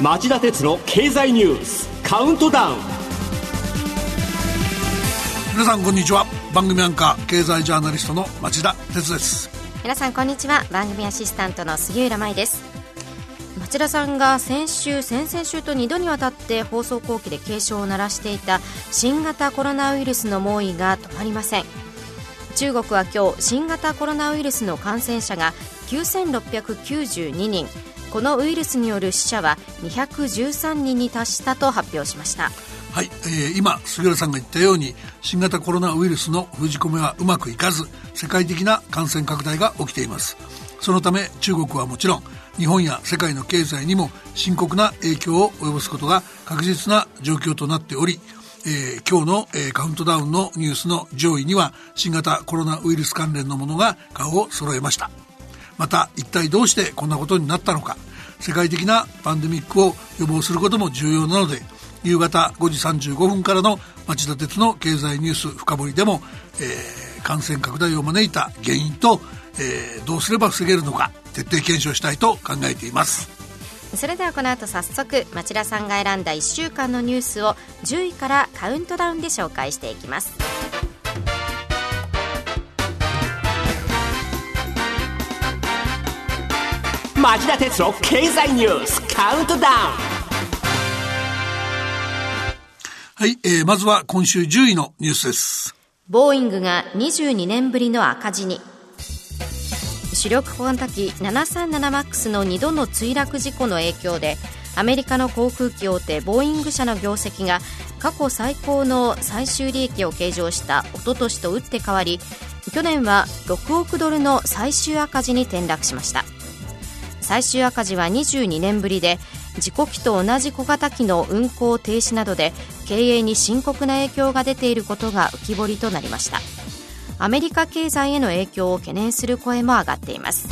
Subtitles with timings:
[0.00, 2.76] 町田鉄の経済ニュースカウントダウン。
[5.54, 6.24] 皆さんこんにちは。
[6.54, 9.50] 番組アンカー経済ジャーナリストの町田鉄です。
[9.82, 10.62] 皆さんこんにちは。
[10.70, 12.62] 番組アシスタントの杉浦舞です。
[13.58, 18.60] 町田さんが先週先々週と2度にわたって放送後期で警鐘を鳴らしていた
[18.92, 21.64] 新型コロナウイルスの猛威が止まりません。
[22.54, 25.54] 中国は今日新型コロナウイルスの感染者が
[25.88, 27.66] 9692人
[28.10, 32.50] このウイルスによる死者は213人に達したと発表しました。
[32.92, 37.84] はい、えー、今杉浦さんが言ったように新型コロナウイルスの封じ込めはうまくいかず
[38.14, 40.36] 世界的な感染拡大が起きています。
[40.80, 42.22] そのため中国はもちろん
[42.56, 48.20] 日本や世界の経済にも深刻な影響を及ぼすことが確実な状況となっており、
[48.66, 55.10] えー、今日の、えー、カウントダウンのニュースの上位には新型コロナウイルス関連のものが顔を揃えました。
[55.78, 57.96] また一体どうしてこんなことになったのか。
[58.40, 61.60] 世界的なパンデミックを予防することも重要なので
[62.04, 62.70] 夕方5
[63.00, 66.22] 時35分からの町田鉄の経済ニュース深掘りでも、
[66.60, 69.20] えー、感染拡大を招いた原因と、
[69.60, 73.28] えー、どうすれば防げるのか徹底検証したいと考えています。
[73.94, 77.54] それではこの後早速町田さんが選んだ1週間のニュースを
[77.84, 80.32] 10位からカウントダウンで紹介していきます。
[87.28, 89.74] 町田鉄の経済ニュースカウントダウン。
[93.16, 95.74] はい、えー、まずは今週10位のニュースです。
[96.08, 98.62] ボーイングが22年ぶりの赤字に。
[100.14, 104.38] 主力小型機 737MAX の2度の墜落事故の影響で
[104.74, 107.58] アメリカの航空機大手ボーイング社の業績が
[107.98, 112.20] 過去最高の最終利益を計上したおととしと打って変わり
[112.72, 116.24] 去年は6億ドルの最終赤字に転落しました
[117.28, 119.18] 最終赤字は22年ぶりで
[119.58, 122.54] 事故機と同じ小型機の運航停止などで
[122.86, 126.38] 経営に深刻な影響が出ていることが浮き彫りとなりました。
[127.18, 130.48] アメリカ経済への影響を懸念する声も上がっています。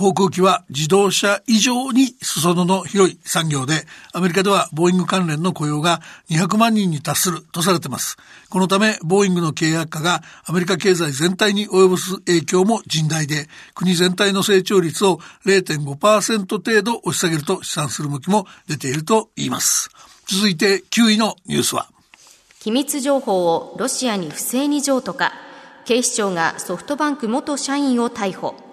[0.00, 3.84] 航空機は自動車以上に裾野の広い産業で、
[4.14, 6.00] アメリカではボーイング関連の雇用が
[6.30, 8.16] 200万人に達するとされています。
[8.48, 19.90] このため、ボーイングの経営悪化がアメリカ経済全体に及ぼす影響も甚大で、国全体の成長率を0.5%程度押し下げると試算する向きも出ていると言います。
[20.26, 21.90] 続いて9位のニュースは、
[22.60, 25.34] 機密情報をロシアに不正に譲渡か、
[25.84, 28.69] 警視庁がソフトバンク元社員を逮捕。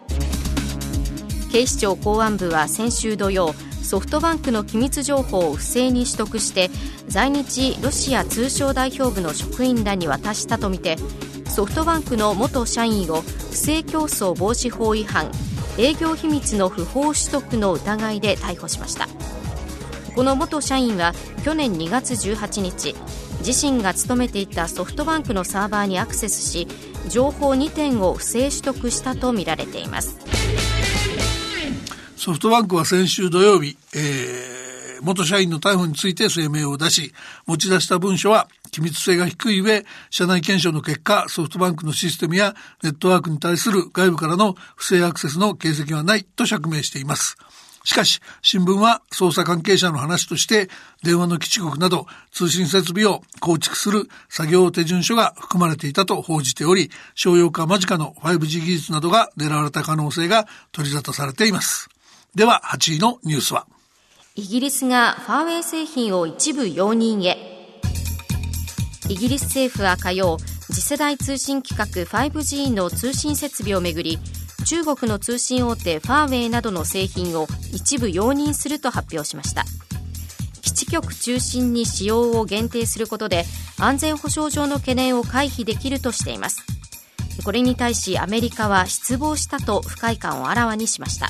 [1.51, 6.69] 警視庁公安部は先週土曜ソフトバンクの機密情報を不正に取得して
[7.07, 10.97] 在日ロシア通商代表部の職員らに渡したとみて
[11.45, 15.31] ソフトバンクの元社員を不正競争防止法違反
[15.77, 19.07] 営業秘密の不法取得の疑いで逮捕しました。
[20.17, 21.13] この元社員は
[21.45, 22.95] 去年2月18日
[23.45, 26.67] 自身が勤めていたソフトバンクのサーバーにアクセスし
[27.07, 30.17] 情報2点を不正取得したとみられています。
[32.27, 37.13] ソフトバンクは先週土曜日、えー、元社員の逮捕について声明を出し、
[37.45, 47.37] 持ち出した文書は機密性が低い上、社内検証の結果、ソフトバンクのシステムやネットワークに対する外部からの不正アクセスの形跡はないと釈明しています。
[47.85, 50.67] しかし、新聞は捜査関係者の話として、
[51.03, 61.87] 電話の基地局など通信設備を構築する作業手順書が含まれていたと報じており、商用化間近の 5G 技術などが狙われた可能性が取り沙汰されています。
[62.37, 63.65] では8位のニュースは。
[64.35, 67.35] イギリスがファーウェイ製品を一部容認へ。
[69.09, 70.37] イギリス政府は火曜
[70.71, 74.19] 次世代通信規格 5G の通信設備をめぐり
[74.67, 79.65] 中国の通信大手ファーウェイなどの製品を一部容認すると発表しました。
[80.61, 83.45] 基地局中心に使用を限定することで
[83.79, 86.61] 安全保障上の懸念を回避できるとしています。
[87.43, 91.29] これに対しアメリカは失望したと不快感をあらわにしました。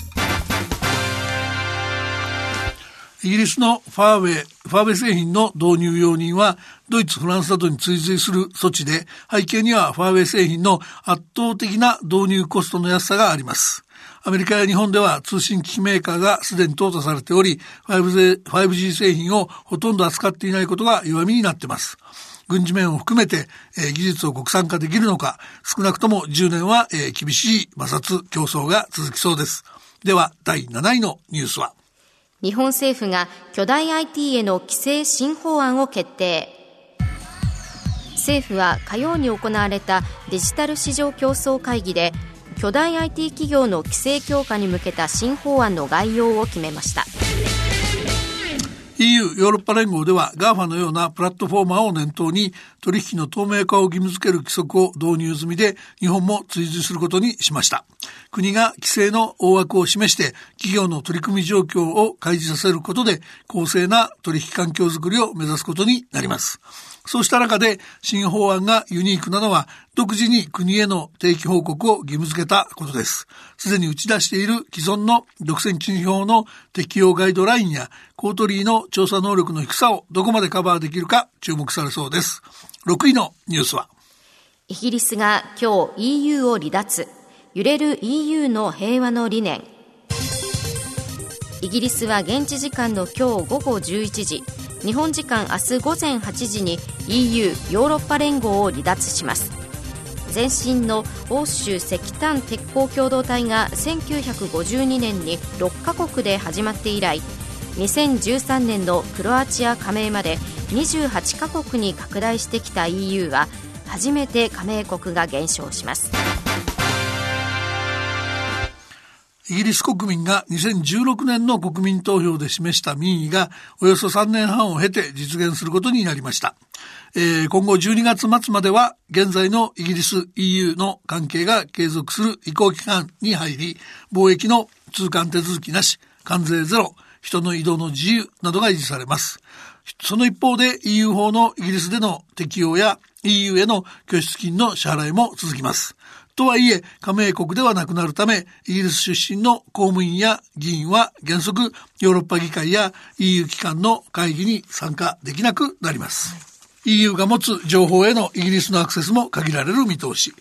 [3.28, 6.58] イギリスのファーウェイ、ファーウェイ製品の導入容認は、
[6.88, 13.84] ドイツ、フランスなどに追随する措置で、背景にはファーウェイ製品の圧倒的な導入コストの安さがあります。
[14.24, 17.60] アメリカや日本では通信機器メーカーがすでに淘汰されており、
[17.90, 21.98] 5G 製品をほとんど扱っていないことが弱みになっています。
[22.48, 29.66] 軍事面を含めて、え、技術を国産化できるのか、少なくとも10年は、え、厳しい摩擦競争が続きそうです。
[30.06, 31.74] では、第7位のニュースは
[32.44, 36.50] 日本政府が巨大 IT への規制新法案を決定。
[38.12, 42.12] 政府は火曜に行われたデジタル市場競争会議で
[42.60, 47.06] 巨大 IT 企業の規制強化に向けた新法案の概要を決めました。
[49.00, 52.54] EU ヨーロッパ連合では GAFA のようなプラットフォーマーを念頭に
[52.88, 57.84] 取引の透明化を義務付ける規則を導入済みで日本も追随することにしました。
[58.32, 66.62] 国が規制の大枠を示して企業の取り組み状況を開示させることで公正な取引環境づくりを目指すことになります。
[67.06, 73.28] そうした中で新法案がユニークなのは独自に国への定期報告を義務付けたことです。
[73.58, 82.42] すでに打ち出している既存の独占禁止法の適用ガイドラインやコートリーの調査能力の低さをどこまでカバーできるか注目されそうです。
[82.88, 83.90] 6位のニュースは？
[84.70, 87.06] イギリスが今日 EU を離脱。
[87.54, 89.62] 揺れる EU の平和の理念。
[91.62, 94.42] イギリスは現地時間の今日午後11時
[94.86, 96.80] 日本時間明日午前8時に
[97.10, 99.52] EU= ヨーロッパ連合を離脱します
[100.34, 107.20] 前身の欧州石炭鉄鋼共同体が1952年に6カ国で始まって以来
[107.76, 110.38] 2013年のクロアチア加盟まで
[110.70, 113.48] 28カ国に拡大してきた EU は
[113.88, 116.12] 初めて加盟国が減少します
[119.50, 123.50] イギリス国民が2016年の国民投票で示した民意が
[123.82, 126.56] およそ3年半を経て実現することになりました。
[127.16, 133.78] えー、今後12月末までは現在のイギリス EU の関係が継続する移行期間に入り、
[134.12, 139.40] 貿易の通関手続きなし、関税ゼロ、人の移動の自由などが維持されます。
[140.02, 145.96] その一方で EU 法のイギリスでの適用や EU への拠出金の支払いも続きます。
[146.36, 156.36] とはいえ、加盟国ではなくなるため、イギリス出身の公務員や議員は原則、ヨーロッパ議会や EU 機関の会議に参加できなくなります。
[156.86, 160.34] EU が持つ情報へのイギリスのアクセスも限られる見通し。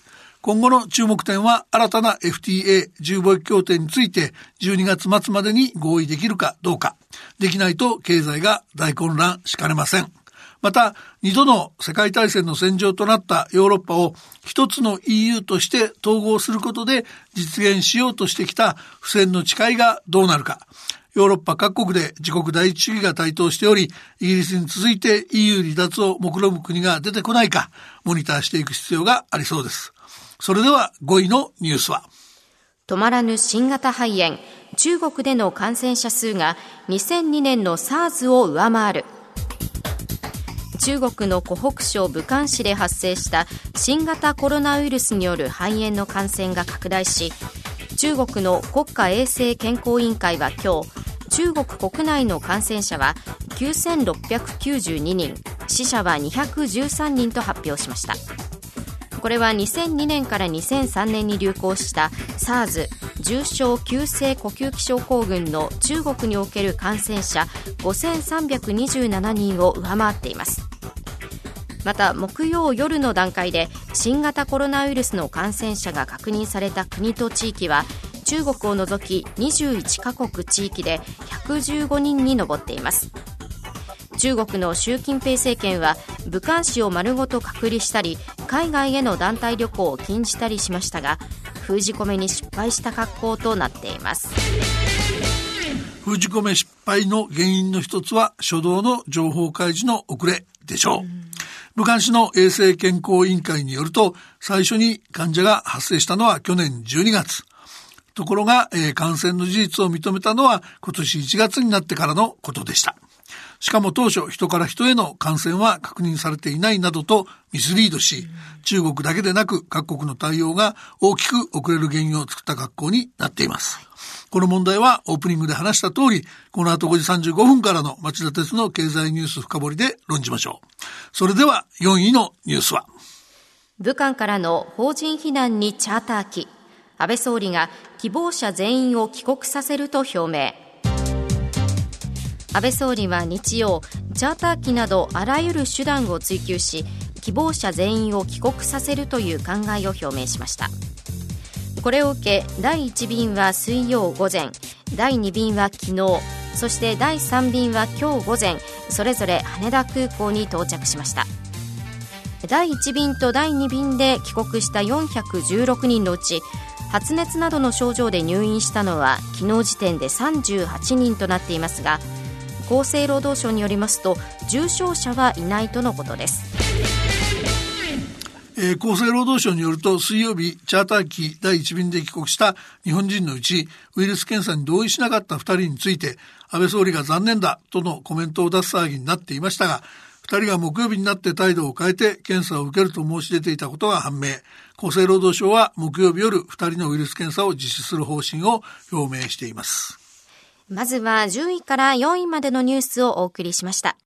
[0.46, 6.94] 今後の注目点は新たな FTA 自由貿易協定について12月末までに合意できるかどうか。
[7.40, 10.12] できないと経済が大混乱しかねません。
[10.62, 14.14] また、二度の世界大戦の戦場となったヨーロッパを
[14.44, 17.04] 一つの EU として統合することで
[17.34, 20.60] 実現しようとしてきた不戦の誓いがどうなるか。
[21.14, 23.90] ヨーロッパ各国で自国第一主義が台頭しており、
[24.20, 27.68] イギリスに続いて EU 離脱を目論む国が出てこないか、
[28.04, 29.92] モニターしていく必要がありそうです。
[30.40, 32.04] それでは5位のニュースは？
[32.86, 34.38] 止まらぬ新型肺炎。
[34.76, 36.56] 中国での感染者数が
[36.88, 39.04] 2002年の SARS を上回る。
[40.86, 47.32] 中国の湖北省武漢市で発生した新型コロナウイルスによる肺炎の感染が拡大し
[47.96, 53.14] 中国の国家衛生健康委員会は今日中国国内の感染者は
[53.56, 55.34] 9692人
[55.66, 58.14] 死者は213人と発表しました
[59.26, 62.86] これは2002年から2003年に流行した SARS
[63.18, 67.40] 重症急性呼吸器症候群の中国における感染者
[67.78, 70.62] 5327人を上回っています。
[71.84, 77.84] また木曜夜の段階で新型コロナウイルスの感染者が確認された国と地域は
[78.26, 81.00] 中国を除き21カ国地域で
[81.48, 83.10] 115人に上っています。
[84.18, 85.96] 中国の習近平政権は
[86.28, 91.18] 武漢市を丸ごと隔離したり海外への団体旅行を禁じたりしましたが
[91.62, 94.28] 封じ込めに失敗した格好となっています
[96.04, 101.26] 封じ込め失敗の原因の一つは初動の情報開示の遅れでしょう
[101.76, 107.44] 武漢市の衛生健康委員会によると、最初に患者が発生したのは去年12月。
[108.14, 112.96] ところが、えー、感染の事実を認めたのは今年1月になってからのことでした。
[113.60, 118.26] しかも当初人から人への感染は確認されていないなどとミスリードし、
[118.64, 123.78] 中国だけでなく各国の対応が大きく遅れる原因を作った格好になっています。
[124.30, 130.66] この問題はオープニングで話した通り、この後5時35分からの町田鉄の経済ニュース深掘りで論じましょう。
[131.12, 132.86] それでは4位のニュースは。
[133.78, 136.48] 武漢からの法人避難にチャーター機。
[136.98, 140.65] 安倍総理が希望者全員を帰国させると表明。
[142.56, 143.82] 安倍総理は日曜、
[144.14, 146.86] チャーター機などあらゆる手段を追求し、
[147.20, 150.70] 希望者全員を帰国させるという考えを表明しました。
[151.82, 154.52] これを受け第1便は水曜午前
[154.96, 156.18] 第2便は昨日
[156.56, 158.56] そして第3便は今日午前
[158.88, 161.26] それぞれ羽田空港に到着しました
[162.48, 166.40] 第1便と第2便で帰国した416人のうち
[166.90, 172.00] 発熱などの症状で入院したのは昨日時点で38人となっていますが
[172.68, 174.16] 厚生労働省によりますと
[174.48, 176.44] 重症者はいないとのことです。
[178.58, 186.16] えー、厚生労働省によると水曜日チャーター機第1便で帰国した日本人のうちウイルス検査に同意しなかった2人について
[186.48, 189.82] 安倍総理が残念だとのコメントを出す騒ぎになっていましたが
[190.26, 194.28] 2人が木曜日になって態度を変えて検査を受けると申し出ていたことが判明。
[194.76, 200.05] 厚生労働省は木曜日夜2人のウイルス検査を実施する方針を表明しています。
[200.68, 203.96] まずは10位から4位までのニュースをお送りしました。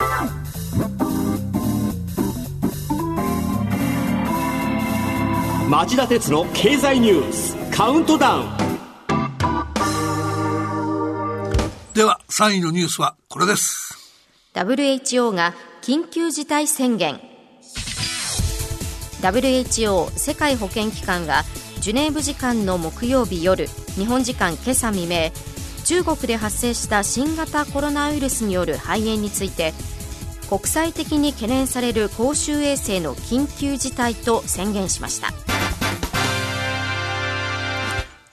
[5.70, 8.48] 町田鉄の経済ニュースカウントダウン。
[11.94, 13.96] では3位のニュースはこれです。
[14.52, 17.22] WHO が緊急事態宣言。
[19.22, 21.42] WHO 世界保健機関が
[21.80, 25.30] ジュネーブ時間の木曜日夜日本時間今朝未明
[25.90, 29.74] 中国で発生した新型コロナウイルスによる肺炎について
[30.48, 35.30] 国際的に懸念される公衆衛生の緊急事態と宣言しました。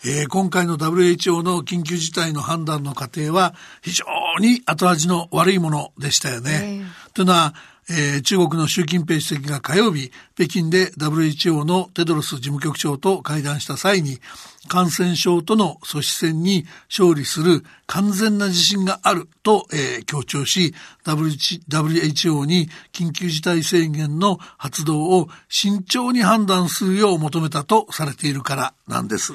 [0.05, 4.05] えー、今回の WHO の緊急事態の判断の過程は非常
[4.39, 6.51] に後味の悪いものでしたよね。
[6.51, 7.55] えー、というのは、
[7.89, 14.19] えー、中国の習近平主席が火曜日、北京で WHO のテドロス事務局長と会談した際に、
[14.67, 20.73] 感染症との阻止戦に勝利する完全な自信があると、えー、強調し、
[21.05, 29.33] WHO に緊急事態宣言の発動を慎重に判断するよう求めたとされているからなんです。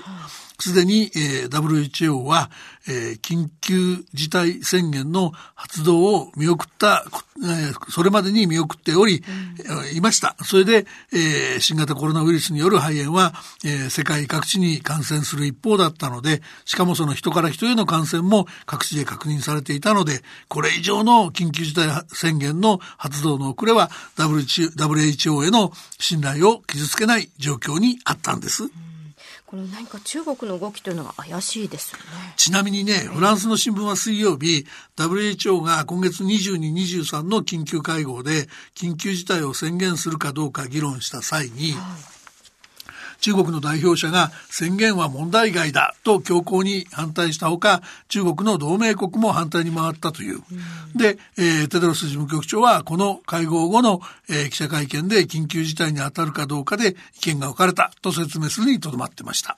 [0.62, 2.49] すでに、えー、WHO は、
[2.87, 7.04] えー、緊急事態宣言の発動を見送った、
[7.42, 9.25] えー、それまでに見送っており、
[9.69, 10.37] うん、いました。
[10.45, 13.33] それで、えー、新型コロナウイルスによる肺炎は、
[13.64, 28.64] えー、世界各地に感染する一方だったので、しかもその人から人への感染も各地で確認されていたので、これ以上の緊急事態宣言の発動の遅れは WHO への信頼を傷つけない状況にあったんです。
[28.64, 28.91] うん
[29.52, 32.04] この何か中国の動きというのが怪しいですよね。
[32.38, 34.64] ちなみにね、フランスの新聞は水曜日、
[34.97, 42.22] WHO が今月22、23の緊急会合で緊急事態を宣言するかどうか議論した際に、はい
[43.23, 50.41] 中国の代表者が宣言は問題外だと強硬に反対したほか、中国の同盟国も反対に回ったという。
[50.95, 59.57] で、えー、テドロス事務局長はこの会合後の、えー、記者会見で緊急事態に当たるかどうかで意見が分かれたと説明するにとどまってました。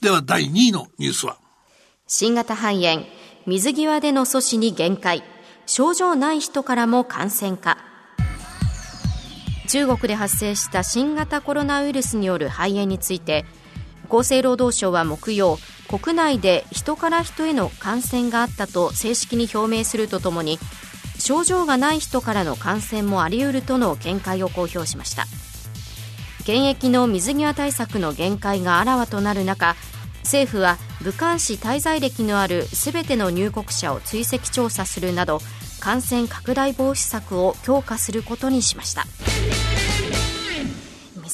[0.00, 1.36] では第2位のニュースは
[2.06, 3.06] 新型肺炎、
[3.46, 5.22] 水際での阻止に限界。
[5.66, 7.93] 症状ない人からも感染か。
[9.74, 13.44] 中国で発生した新型コロナウイルスによる肺炎について
[14.08, 20.60] 厚生労働省は木曜国内で人から人への感染があったと正式に表明するとともに
[21.18, 25.24] 症状がない人からの感染もあり得るとの見解を公表しました。
[26.42, 29.74] 現役の水際対策の限界があらわとなる中
[30.22, 35.40] 政府は武漢市滞在歴のある全ての入国者を追跡調査するなど
[35.80, 39.04] 感染拡大防止策を強化することにしました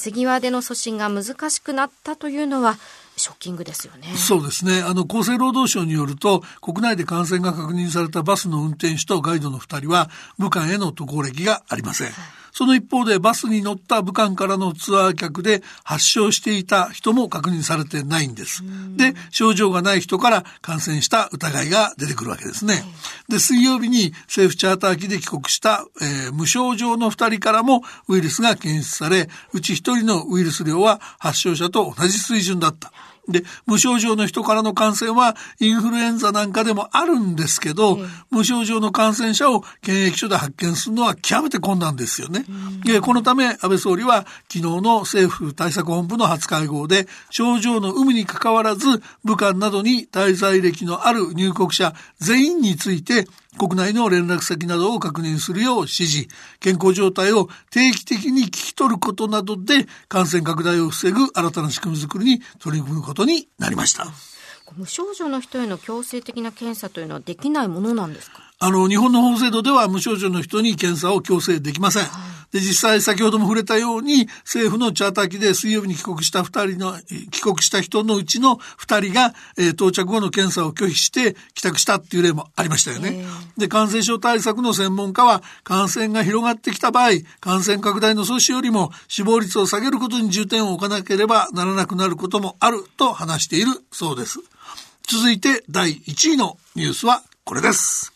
[0.01, 2.79] 水際での阻止が難しくなったというのは
[3.17, 4.09] ショッキングですよね。
[4.17, 4.81] そうですね。
[4.81, 12.07] あの、厚生労働省によると、国内で感染が確認されたバスの運転手とガイドの2人は、武漢への渡航歴がありません。
[12.07, 18.63] はいその一方でバスに乗った武漢からのツアー客で発症していた人も確認されてないんです。
[18.97, 22.83] で、症状がない人から感染した疑いが出てくるわけですね。
[23.29, 32.93] で、水曜日に政府チャーター機で帰国した、えー、無症状の2人からもウイルスが検出され、うち1人のウイルス量は発症者と同じ水準だった。
[33.33, 37.99] で、無症状の人からの感染はインフルエンザなんかでもあるんですけど、
[38.31, 42.45] 無症状の感染者を検疫所で発見するのは極めて困難ですよね。
[42.85, 53.27] で、このため安倍総理は昨日の政府対策本部の初会合で症状の有無にかかわらず武漢などに滞在歴のある入国者全員について
[53.59, 56.29] 国内の連絡先などを確認するよう指示、
[56.61, 64.07] 健康状態を定期的に聞き取ることなどで感染拡大を防ぐ新たな仕組みづくりに取り組むことになりました。
[64.77, 68.37] 無症状の人への強制的な検査というのはできないものなんですか？
[68.61, 72.05] あの、日本の法制度では無症状の人に検査を強制できません。
[72.53, 76.99] で、実際先ほども触れたように、政府のチャーター機で水曜日に帰国した二人の、
[77.31, 83.25] 帰国した人のうちの二人が、えー、到着後の検査を拒否して帰宅したっていう例もありましたよね。
[83.57, 94.41] で、感染症対策の専門家は、感染が広がってきた場合、感染拡大の阻止よりも死亡率を下げることに重点を置かなければならなくなることもあると話しているそうです。
[95.07, 98.13] 続いて第1位のニュースはこれです。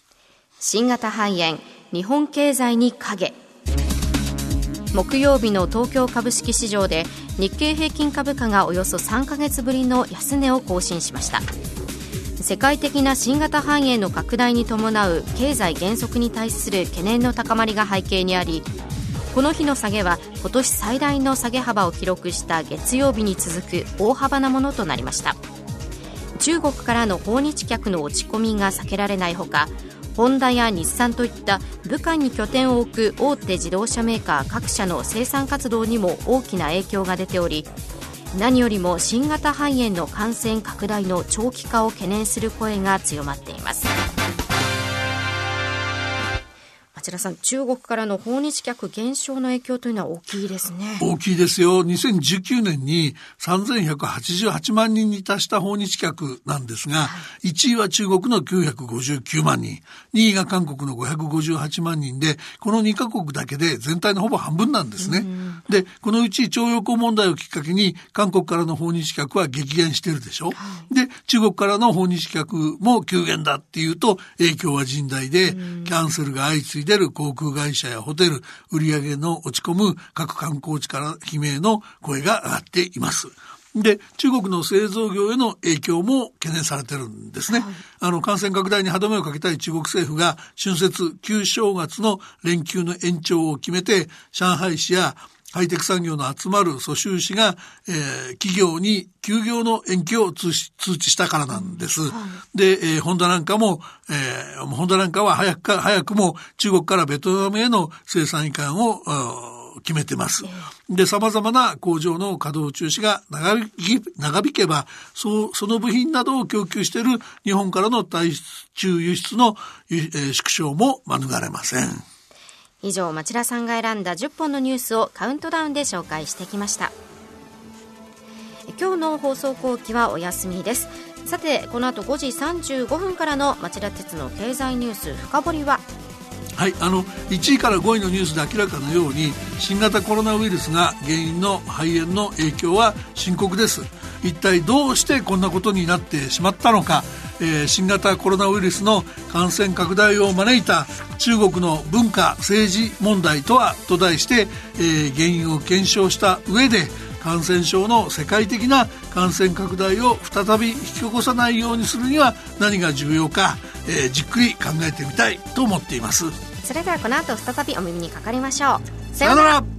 [0.61, 1.59] 新型肺炎、
[1.93, 3.44] 日本経済に影。
[4.95, 7.05] 木曜日の東京株式市場で
[7.37, 11.41] 日経平均株価がおよそ3ヶ月ぶりの安値を更新しました。
[12.41, 18.63] 世界的な新型肺炎の拡大に伴う経済減速に対する懸念の高まりが背景にあり
[19.35, 25.35] この日の下げは今年最大の下げ幅を記録した月曜日に続く大幅なものとなりました。
[26.39, 29.67] 中国からの訪日客の落ち込みが避けられないほか
[30.17, 37.65] ホンダや日産といった武漢に拠点を置く大手自動車メーカー各社の生産活動にも大きな影響が出ており
[38.39, 44.04] 何よりも新型肺炎の感染拡大の長期化を懸念する声が強まっています。
[47.05, 50.99] 町田さん、中国からの訪日客減少の影響というのは大きいですね。
[51.03, 51.85] 大きいですよ。
[51.85, 57.09] 2019年に3188万人に達した訪日客なんですが、は
[57.43, 59.83] い、1位は中国の959万人、
[60.15, 65.27] 2位が韓国の558万人で、この2カ国だけで全体のほぼ半分なんですね。
[65.69, 70.47] で、このうち徴用工問題をきっかけに、韓国からの訪日客は激減してるでしょ？
[70.47, 70.53] は
[70.91, 83.29] い、で、中国からの訪日客も急減だっていうと、影響は甚大で、キャンセルが相次いでる航空会社やホテル、売上の落ち込む各観光地から悲鳴の声が上がっています。
[83.75, 87.59] で、中国の製造業への影響も懸念されてるんですね。
[87.59, 95.17] はい、あの、感染拡大に歯止めをかけたい中国政府が春節、旧正月の連休の延長を決めて、上海市や
[95.55, 97.57] ハイテク産業の集まる蘇州市が、
[97.89, 102.01] えー、企業に休業の延期を通知したからなんです。
[102.01, 103.81] はい、で、えー、ホンダなんかも、
[104.11, 109.01] えー、ホンダなんかは早くか、早くも中国からベトナムへの生産移管を、
[109.83, 110.45] 決めてます。
[110.89, 118.31] で、様々な工場の稼働中止が長引長引けば、そその部品などを供給している日本からの対
[118.75, 119.57] 中輸出の、
[119.91, 122.14] えー、縮小も免れません。
[122.85, 126.93] 以上町田さんが選んだ10本のニュースをカウントダウンで紹介してきました。
[128.79, 130.89] 今日の放送後期はお休みです。
[131.25, 135.81] さてこの後5時35分からの町田鉄の経済ニュース深掘りは？
[136.57, 143.81] はいあの1位から5位のニュースで明らかなように新型コロナウイルスが原因の肺炎の影響は深刻です。
[144.23, 147.03] 一体どうしてこんなことになってしまったのか、
[147.45, 150.87] えー、新型コロナウイルスの感染拡大を招いた
[151.19, 156.89] 中国の文化政治問題とはと題して、えー、原因を検証した上で
[157.23, 163.57] 感染症の世界的な感染拡大を再び引き起こさないようにするには何が重要か、
[163.89, 166.25] えー、じっくり考えてみたいと思っています。
[166.65, 168.81] それではこの後再びお耳にかかりましょ
[169.13, 169.17] う。
[169.17, 169.74] さようなら